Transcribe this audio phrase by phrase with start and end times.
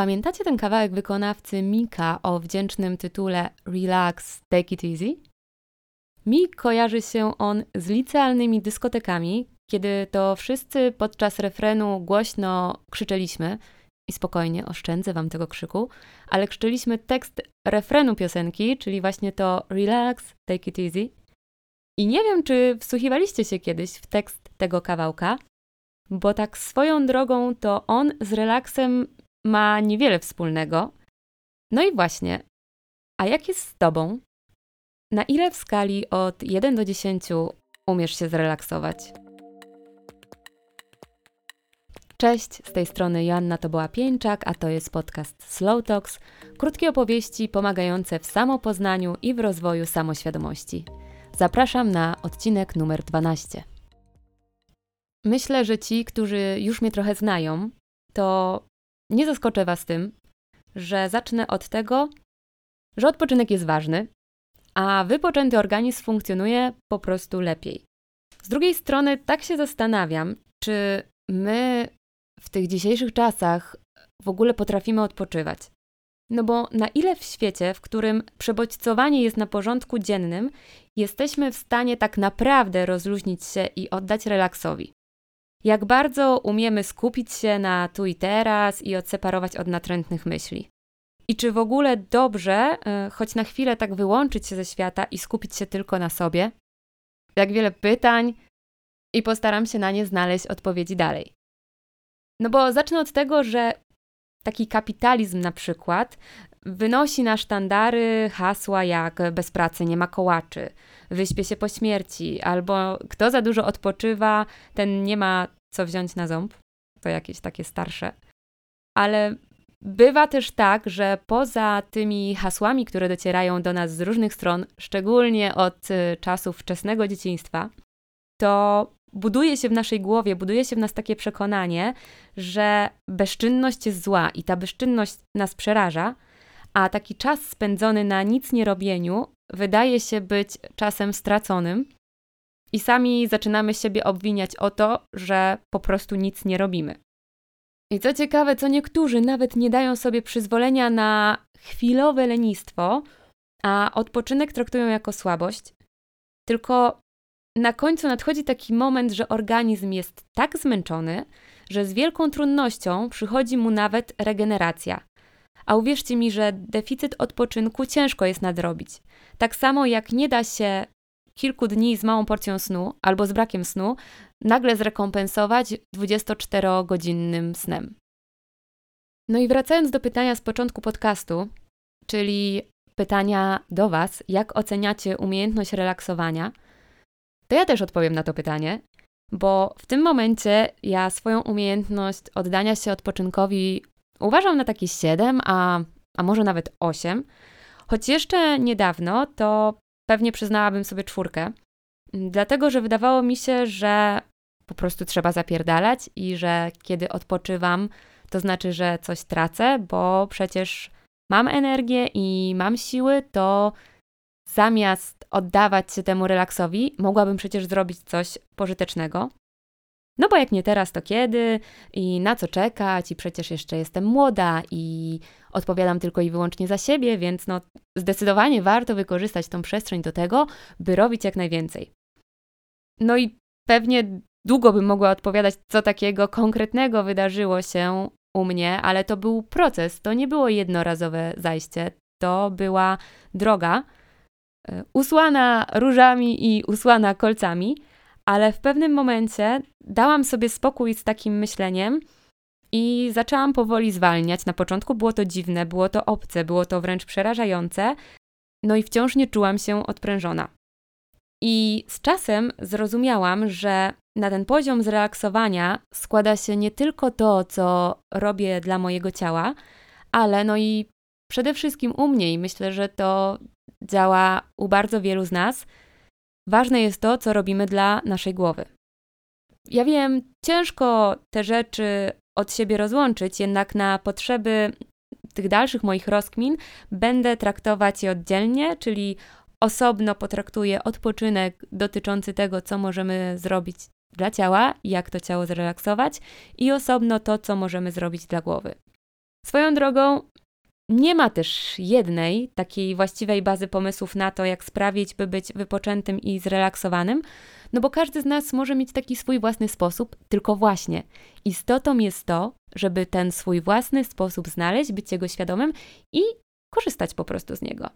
[0.00, 5.16] Pamiętacie ten kawałek wykonawcy Mika o wdzięcznym tytule Relax, Take It Easy?
[6.26, 13.58] Mi kojarzy się on z licealnymi dyskotekami, kiedy to wszyscy podczas refrenu głośno krzyczeliśmy
[14.08, 15.88] i spokojnie oszczędzę wam tego krzyku,
[16.28, 21.08] ale krzyczeliśmy tekst refrenu piosenki, czyli właśnie to Relax, Take It Easy.
[21.98, 25.38] I nie wiem, czy wsłuchiwaliście się kiedyś w tekst tego kawałka,
[26.10, 29.06] bo tak swoją drogą to on z relaksem
[29.46, 30.92] ma niewiele wspólnego.
[31.70, 32.42] No i właśnie,
[33.20, 34.18] a jak jest z tobą?
[35.12, 37.28] Na ile w skali od 1 do 10
[37.86, 39.12] umiesz się zrelaksować?
[42.16, 46.18] Cześć, z tej strony Joanna Toboła Pieńczak, a to jest podcast Slow Talks,
[46.58, 50.84] krótkie opowieści pomagające w samopoznaniu i w rozwoju samoświadomości.
[51.36, 53.64] Zapraszam na odcinek numer 12.
[55.24, 57.70] Myślę, że ci, którzy już mnie trochę znają,
[58.12, 58.62] to
[59.10, 60.12] nie zaskoczę Was tym,
[60.76, 62.08] że zacznę od tego,
[62.96, 64.06] że odpoczynek jest ważny,
[64.74, 67.84] a wypoczęty organizm funkcjonuje po prostu lepiej.
[68.42, 71.88] Z drugiej strony, tak się zastanawiam, czy my
[72.40, 73.76] w tych dzisiejszych czasach
[74.22, 75.58] w ogóle potrafimy odpoczywać.
[76.30, 80.50] No bo na ile w świecie, w którym przebodźcowanie jest na porządku dziennym,
[80.96, 84.92] jesteśmy w stanie tak naprawdę rozluźnić się i oddać relaksowi?
[85.64, 90.68] Jak bardzo umiemy skupić się na tu i teraz i odseparować od natrętnych myśli?
[91.28, 95.18] I czy w ogóle dobrze, e, choć na chwilę tak wyłączyć się ze świata i
[95.18, 96.50] skupić się tylko na sobie?
[97.36, 98.34] Jak wiele pytań
[99.14, 101.32] i postaram się na nie znaleźć odpowiedzi dalej.
[102.40, 103.72] No bo zacznę od tego, że
[104.42, 106.18] taki kapitalizm na przykład
[106.66, 110.70] wynosi na sztandary hasła jak bez pracy nie ma kołaczy,
[111.10, 116.26] wyśpię się po śmierci, albo kto za dużo odpoczywa, ten nie ma co wziąć na
[116.26, 116.54] ząb.
[117.00, 118.12] To jakieś takie starsze.
[118.96, 119.34] Ale
[119.82, 125.54] bywa też tak, że poza tymi hasłami, które docierają do nas z różnych stron, szczególnie
[125.54, 127.70] od y, czasów wczesnego dzieciństwa,
[128.40, 131.94] to buduje się w naszej głowie, buduje się w nas takie przekonanie,
[132.36, 136.14] że bezczynność jest zła i ta bezczynność nas przeraża,
[136.76, 141.88] a taki czas spędzony na nic nie robieniu wydaje się być czasem straconym
[142.72, 146.94] i sami zaczynamy siebie obwiniać o to, że po prostu nic nie robimy.
[147.92, 153.02] I co ciekawe, co niektórzy nawet nie dają sobie przyzwolenia na chwilowe lenistwo,
[153.64, 155.74] a odpoczynek traktują jako słabość,
[156.48, 157.00] tylko
[157.56, 161.24] na końcu nadchodzi taki moment, że organizm jest tak zmęczony,
[161.70, 165.00] że z wielką trudnością przychodzi mu nawet regeneracja.
[165.66, 169.02] A uwierzcie mi, że deficyt odpoczynku ciężko jest nadrobić.
[169.38, 170.86] Tak samo jak nie da się
[171.34, 173.96] kilku dni z małą porcją snu albo z brakiem snu
[174.44, 177.94] nagle zrekompensować 24-godzinnym snem.
[179.28, 181.48] No i wracając do pytania z początku podcastu,
[182.06, 182.62] czyli
[182.94, 186.52] pytania do Was, jak oceniacie umiejętność relaksowania,
[187.48, 188.80] to ja też odpowiem na to pytanie,
[189.32, 193.82] bo w tym momencie ja swoją umiejętność oddania się odpoczynkowi
[194.20, 195.80] uważam na takie 7, a,
[196.16, 197.24] a może nawet 8,
[197.88, 199.74] choć jeszcze niedawno to
[200.10, 201.52] pewnie przyznałabym sobie czwórkę,
[202.12, 204.20] dlatego że wydawało mi się, że
[204.66, 207.88] po prostu trzeba zapierdalać i że kiedy odpoczywam,
[208.30, 210.90] to znaczy, że coś tracę, bo przecież
[211.30, 213.72] mam energię i mam siły, to
[214.48, 219.28] zamiast oddawać się temu relaksowi, mogłabym przecież zrobić coś pożytecznego.
[220.18, 221.60] No bo jak nie teraz, to kiedy?
[221.92, 225.20] I na co czekać, i przecież jeszcze jestem młoda i
[225.52, 227.60] odpowiadam tylko i wyłącznie za siebie, więc no
[227.98, 230.46] zdecydowanie warto wykorzystać tą przestrzeń do tego,
[230.80, 231.92] by robić jak najwięcej.
[233.00, 233.38] No i
[233.68, 239.42] pewnie długo bym mogła odpowiadać, co takiego konkretnego wydarzyło się u mnie, ale to był
[239.42, 241.90] proces, to nie było jednorazowe zajście,
[242.22, 242.98] to była
[243.34, 243.82] droga
[244.68, 247.76] e, usłana różami i usłana kolcami,
[248.28, 252.00] ale w pewnym momencie dałam sobie spokój z takim myśleniem
[252.72, 254.46] i zaczęłam powoli zwalniać.
[254.46, 257.96] Na początku było to dziwne, było to obce, było to wręcz przerażające,
[258.64, 260.48] no i wciąż nie czułam się odprężona.
[261.42, 267.98] I z czasem zrozumiałam, że na ten poziom zrelaksowania składa się nie tylko to, co
[268.14, 269.54] robię dla mojego ciała,
[270.12, 270.86] ale no i
[271.30, 273.38] przede wszystkim u mnie, i myślę, że to
[273.84, 275.66] działa u bardzo wielu z nas,
[276.48, 278.64] ważne jest to, co robimy dla naszej głowy.
[279.70, 284.72] Ja wiem, ciężko te rzeczy od siebie rozłączyć, jednak na potrzeby
[285.34, 286.56] tych dalszych moich rozkmin
[286.90, 289.16] będę traktować je oddzielnie, czyli
[289.60, 293.76] osobno potraktuję odpoczynek dotyczący tego, co możemy zrobić
[294.16, 296.20] dla ciała, jak to ciało zrelaksować,
[296.58, 298.74] i osobno to, co możemy zrobić dla głowy.
[299.46, 300.20] Swoją drogą,
[300.88, 306.20] nie ma też jednej takiej właściwej bazy pomysłów na to, jak sprawić, by być wypoczętym
[306.20, 307.22] i zrelaksowanym,
[307.72, 311.02] no bo każdy z nas może mieć taki swój własny sposób, tylko właśnie
[311.44, 315.72] istotą jest to, żeby ten swój własny sposób znaleźć, być jego świadomym
[316.12, 316.22] i
[316.74, 317.88] korzystać po prostu z niego.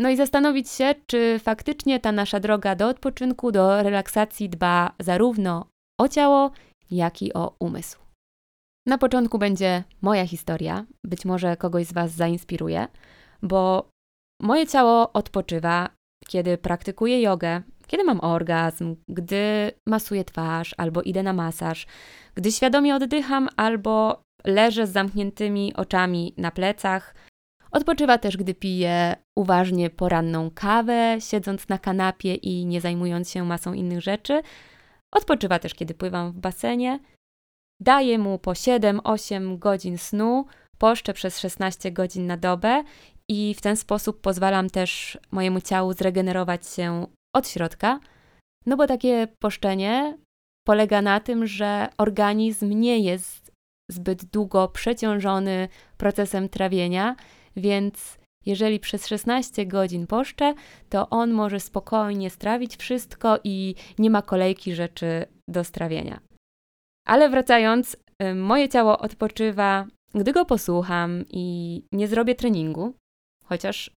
[0.00, 5.66] No i zastanowić się, czy faktycznie ta nasza droga do odpoczynku, do relaksacji dba zarówno
[6.00, 6.50] o ciało,
[6.90, 8.05] jak i o umysł.
[8.86, 12.88] Na początku będzie moja historia, być może kogoś z Was zainspiruje,
[13.42, 13.88] bo
[14.42, 15.88] moje ciało odpoczywa,
[16.28, 21.86] kiedy praktykuję jogę, kiedy mam orgazm, gdy masuję twarz albo idę na masaż,
[22.34, 27.14] gdy świadomie oddycham albo leżę z zamkniętymi oczami na plecach.
[27.70, 33.72] Odpoczywa też, gdy piję uważnie poranną kawę, siedząc na kanapie i nie zajmując się masą
[33.72, 34.42] innych rzeczy.
[35.14, 37.00] Odpoczywa też, kiedy pływam w basenie.
[37.80, 40.46] Daję mu po 7-8 godzin snu,
[40.78, 42.84] poszczę przez 16 godzin na dobę
[43.28, 48.00] i w ten sposób pozwalam też mojemu ciału zregenerować się od środka.
[48.66, 50.18] No bo takie poszczenie
[50.66, 53.52] polega na tym, że organizm nie jest
[53.90, 57.16] zbyt długo przeciążony procesem trawienia,
[57.56, 60.54] więc jeżeli przez 16 godzin poszczę,
[60.88, 66.20] to on może spokojnie strawić wszystko i nie ma kolejki rzeczy do strawienia.
[67.06, 67.96] Ale wracając,
[68.34, 72.94] moje ciało odpoczywa, gdy go posłucham i nie zrobię treningu,
[73.44, 73.90] chociaż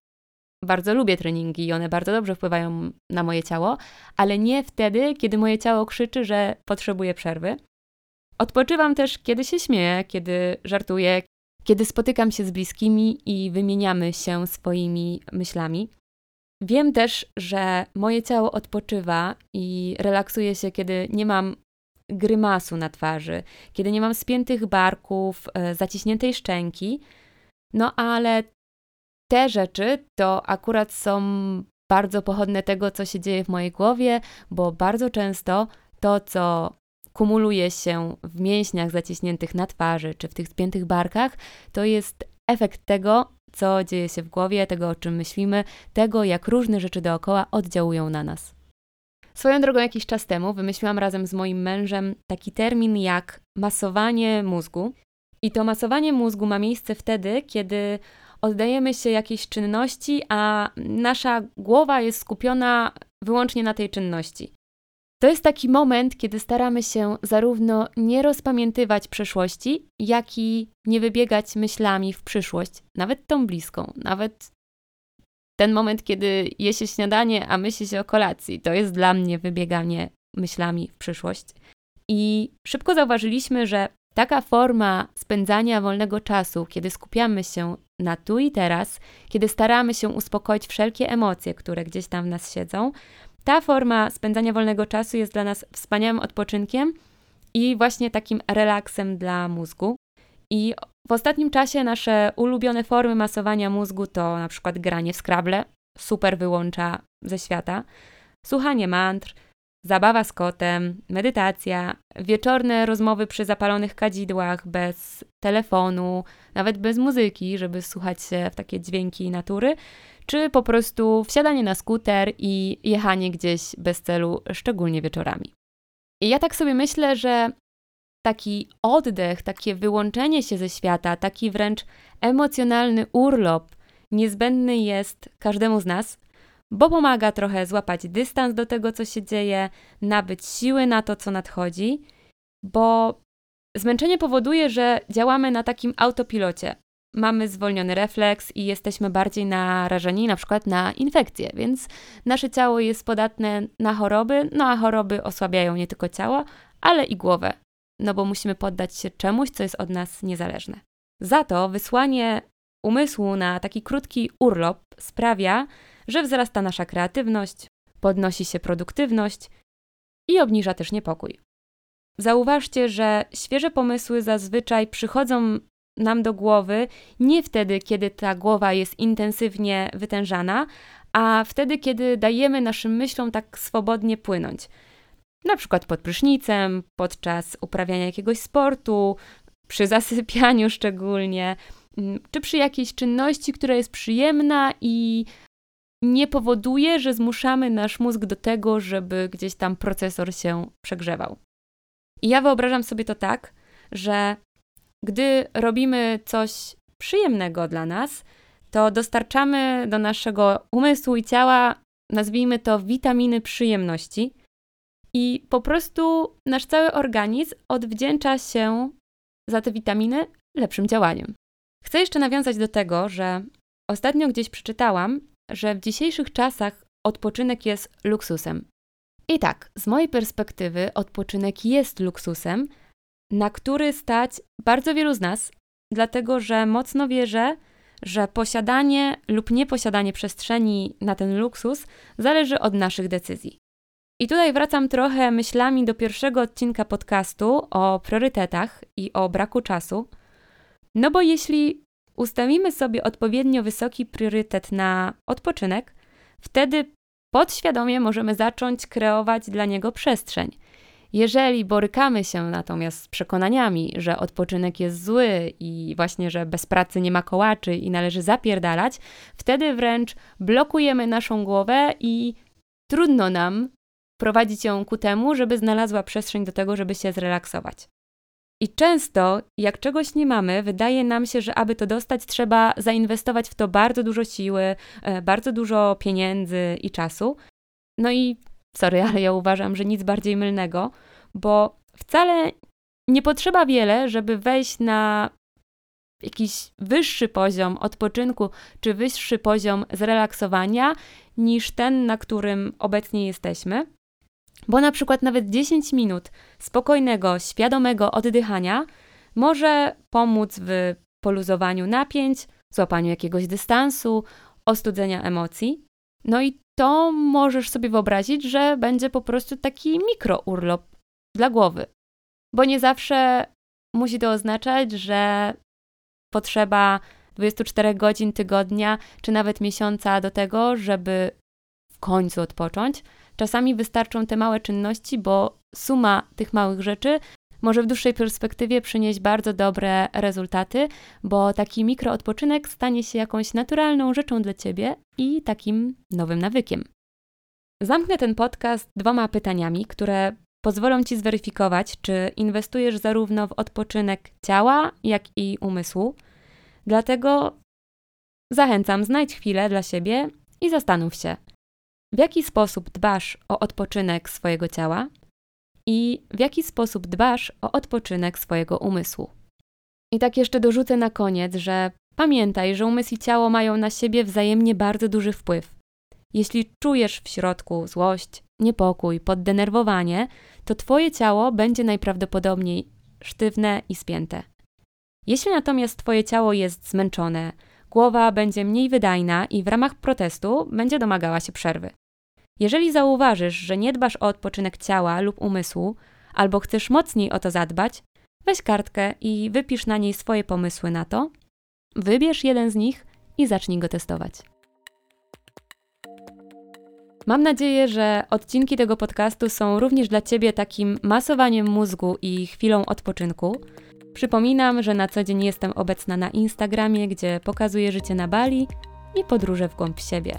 [0.64, 3.78] bardzo lubię treningi i one bardzo dobrze wpływają na moje ciało,
[4.16, 7.56] ale nie wtedy, kiedy moje ciało krzyczy, że potrzebuje przerwy.
[8.38, 11.22] Odpoczywam też, kiedy się śmieję, kiedy żartuję,
[11.64, 15.90] kiedy spotykam się z bliskimi i wymieniamy się swoimi myślami.
[16.62, 21.56] Wiem też, że moje ciało odpoczywa i relaksuje się, kiedy nie mam
[22.12, 23.42] grymasu na twarzy,
[23.72, 27.00] kiedy nie mam spiętych barków, e, zaciśniętej szczęki.
[27.72, 28.44] No ale
[29.30, 31.22] te rzeczy to akurat są
[31.90, 34.20] bardzo pochodne tego, co się dzieje w mojej głowie,
[34.50, 35.68] bo bardzo często
[36.00, 36.74] to, co
[37.12, 41.36] kumuluje się w mięśniach zaciśniętych na twarzy czy w tych spiętych barkach,
[41.72, 46.48] to jest efekt tego, co dzieje się w głowie, tego, o czym myślimy, tego, jak
[46.48, 48.59] różne rzeczy dookoła oddziałują na nas.
[49.40, 54.92] Swoją drogą jakiś czas temu wymyśliłam razem z moim mężem taki termin jak masowanie mózgu.
[55.42, 57.98] I to masowanie mózgu ma miejsce wtedy, kiedy
[58.42, 62.92] oddajemy się jakiejś czynności, a nasza głowa jest skupiona
[63.24, 64.52] wyłącznie na tej czynności.
[65.22, 71.56] To jest taki moment, kiedy staramy się zarówno nie rozpamiętywać przeszłości, jak i nie wybiegać
[71.56, 74.52] myślami w przyszłość, nawet tą bliską, nawet
[75.60, 78.60] ten moment, kiedy je się śniadanie, a myśli się o kolacji.
[78.60, 81.46] To jest dla mnie wybieganie myślami w przyszłość.
[82.08, 88.50] I szybko zauważyliśmy, że taka forma spędzania wolnego czasu, kiedy skupiamy się na tu i
[88.50, 92.92] teraz, kiedy staramy się uspokoić wszelkie emocje, które gdzieś tam w nas siedzą,
[93.44, 96.92] ta forma spędzania wolnego czasu jest dla nas wspaniałym odpoczynkiem
[97.54, 99.96] i właśnie takim relaksem dla mózgu.
[100.50, 100.74] I
[101.08, 105.64] w ostatnim czasie nasze ulubione formy masowania mózgu to na przykład granie w Scrabble,
[105.98, 107.84] super wyłącza ze świata,
[108.46, 109.34] słuchanie mantr,
[109.86, 116.24] zabawa z kotem, medytacja, wieczorne rozmowy przy zapalonych kadzidłach, bez telefonu,
[116.54, 119.76] nawet bez muzyki, żeby słuchać się w takie dźwięki natury,
[120.26, 125.54] czy po prostu wsiadanie na skuter i jechanie gdzieś bez celu, szczególnie wieczorami.
[126.22, 127.50] I ja tak sobie myślę, że
[128.22, 131.84] taki oddech, takie wyłączenie się ze świata, taki wręcz
[132.20, 133.76] emocjonalny urlop
[134.12, 136.18] niezbędny jest każdemu z nas,
[136.70, 139.70] bo pomaga trochę złapać dystans do tego, co się dzieje,
[140.02, 142.02] nabyć siły na to, co nadchodzi,
[142.62, 143.20] bo
[143.76, 146.76] zmęczenie powoduje, że działamy na takim autopilocie.
[147.14, 151.88] Mamy zwolniony refleks i jesteśmy bardziej narażeni na przykład na infekcje, więc
[152.26, 156.44] nasze ciało jest podatne na choroby, no a choroby osłabiają nie tylko ciało,
[156.80, 157.52] ale i głowę,
[158.00, 160.80] no bo musimy poddać się czemuś, co jest od nas niezależne.
[161.20, 162.42] Za to wysłanie
[162.84, 165.66] umysłu na taki krótki urlop sprawia,
[166.08, 167.66] że wzrasta nasza kreatywność,
[168.00, 169.50] podnosi się produktywność
[170.30, 171.38] i obniża też niepokój.
[172.18, 175.58] Zauważcie, że świeże pomysły zazwyczaj przychodzą
[175.96, 176.88] nam do głowy
[177.20, 180.66] nie wtedy, kiedy ta głowa jest intensywnie wytężana,
[181.12, 184.68] a wtedy, kiedy dajemy naszym myślom tak swobodnie płynąć.
[185.44, 189.16] Na przykład pod prysznicem, podczas uprawiania jakiegoś sportu,
[189.68, 191.56] przy zasypianiu szczególnie,
[191.98, 195.24] mm, czy przy jakiejś czynności, która jest przyjemna i
[196.02, 201.36] nie powoduje, że zmuszamy nasz mózg do tego, żeby gdzieś tam procesor się przegrzewał.
[202.22, 203.52] I ja wyobrażam sobie to tak,
[203.92, 204.36] że
[205.04, 208.24] gdy robimy coś przyjemnego dla nas,
[208.70, 211.74] to dostarczamy do naszego umysłu i ciała,
[212.10, 214.34] nazwijmy to, witaminy przyjemności.
[215.14, 218.90] I po prostu nasz cały organizm odwdzięcza się
[219.50, 220.26] za te witaminy
[220.56, 221.34] lepszym działaniem.
[221.84, 223.44] Chcę jeszcze nawiązać do tego, że
[223.90, 228.64] ostatnio gdzieś przeczytałam, że w dzisiejszych czasach odpoczynek jest luksusem.
[229.28, 232.68] I tak, z mojej perspektywy, odpoczynek jest luksusem,
[233.32, 235.52] na który stać bardzo wielu z nas,
[235.92, 237.56] dlatego że mocno wierzę,
[238.02, 241.86] że posiadanie lub nieposiadanie przestrzeni na ten luksus
[242.18, 243.58] zależy od naszych decyzji.
[244.20, 250.08] I tutaj wracam trochę myślami do pierwszego odcinka podcastu o priorytetach i o braku czasu.
[250.94, 251.84] No bo jeśli
[252.16, 255.94] ustawimy sobie odpowiednio wysoki priorytet na odpoczynek,
[256.40, 256.84] wtedy
[257.34, 260.50] podświadomie możemy zacząć kreować dla niego przestrzeń.
[261.12, 267.00] Jeżeli borykamy się natomiast z przekonaniami, że odpoczynek jest zły i właśnie, że bez pracy
[267.00, 268.98] nie ma kołaczy i należy zapierdalać,
[269.36, 272.34] wtedy wręcz blokujemy naszą głowę i
[272.90, 273.68] trudno nam
[274.20, 277.88] prowadzić ją ku temu, żeby znalazła przestrzeń do tego, żeby się zrelaksować.
[278.62, 283.48] I często, jak czegoś nie mamy, wydaje nam się, że aby to dostać, trzeba zainwestować
[283.48, 287.36] w to bardzo dużo siły, e, bardzo dużo pieniędzy i czasu.
[287.98, 288.36] No i
[288.76, 290.90] sorry, ale ja uważam, że nic bardziej mylnego,
[291.34, 292.52] bo wcale
[293.08, 295.30] nie potrzeba wiele, żeby wejść na
[296.22, 298.50] jakiś wyższy poziom odpoczynku
[298.80, 300.94] czy wyższy poziom zrelaksowania
[301.36, 303.86] niż ten, na którym obecnie jesteśmy.
[304.68, 308.86] Bo na przykład nawet 10 minut spokojnego, świadomego oddychania
[309.34, 314.24] może pomóc w poluzowaniu napięć, złapaniu jakiegoś dystansu,
[314.66, 315.84] ostudzenia emocji.
[316.24, 320.82] No i to możesz sobie wyobrazić, że będzie po prostu taki mikrourlop
[321.36, 321.86] dla głowy.
[322.54, 323.46] Bo nie zawsze
[323.94, 325.54] musi to oznaczać, że
[326.32, 327.00] potrzeba
[327.34, 331.30] 24 godzin tygodnia, czy nawet miesiąca do tego, żeby
[331.92, 333.02] w końcu odpocząć.
[333.40, 337.20] Czasami wystarczą te małe czynności, bo suma tych małych rzeczy
[337.62, 340.88] może w dłuższej perspektywie przynieść bardzo dobre rezultaty,
[341.24, 346.84] bo taki mikroodpoczynek stanie się jakąś naturalną rzeczą dla ciebie i takim nowym nawykiem.
[347.82, 354.92] Zamknę ten podcast dwoma pytaniami, które pozwolą ci zweryfikować, czy inwestujesz zarówno w odpoczynek ciała,
[355.04, 356.14] jak i umysłu.
[356.86, 357.56] Dlatego
[358.52, 360.28] zachęcam, znajdź chwilę dla siebie
[360.60, 361.36] i zastanów się,
[362.14, 365.08] w jaki sposób dbasz o odpoczynek swojego ciała
[365.86, 369.30] i w jaki sposób dbasz o odpoczynek swojego umysłu.
[370.12, 374.24] I tak jeszcze dorzucę na koniec, że pamiętaj, że umysł i ciało mają na siebie
[374.24, 375.74] wzajemnie bardzo duży wpływ.
[376.34, 380.28] Jeśli czujesz w środku złość, niepokój, poddenerwowanie,
[380.64, 382.88] to twoje ciało będzie najprawdopodobniej
[383.24, 384.42] sztywne i spięte.
[385.26, 387.52] Jeśli natomiast twoje ciało jest zmęczone,
[387.90, 391.90] głowa będzie mniej wydajna i w ramach protestu będzie domagała się przerwy.
[392.60, 395.96] Jeżeli zauważysz, że nie dbasz o odpoczynek ciała lub umysłu,
[396.34, 398.02] albo chcesz mocniej o to zadbać,
[398.46, 401.30] weź kartkę i wypisz na niej swoje pomysły na to.
[401.96, 403.06] Wybierz jeden z nich
[403.38, 404.32] i zacznij go testować.
[407.26, 412.86] Mam nadzieję, że odcinki tego podcastu są również dla Ciebie takim masowaniem mózgu i chwilą
[412.86, 413.60] odpoczynku.
[414.14, 418.66] Przypominam, że na co dzień jestem obecna na Instagramie, gdzie pokazuję życie na Bali
[419.16, 420.38] i podróże w głąb siebie.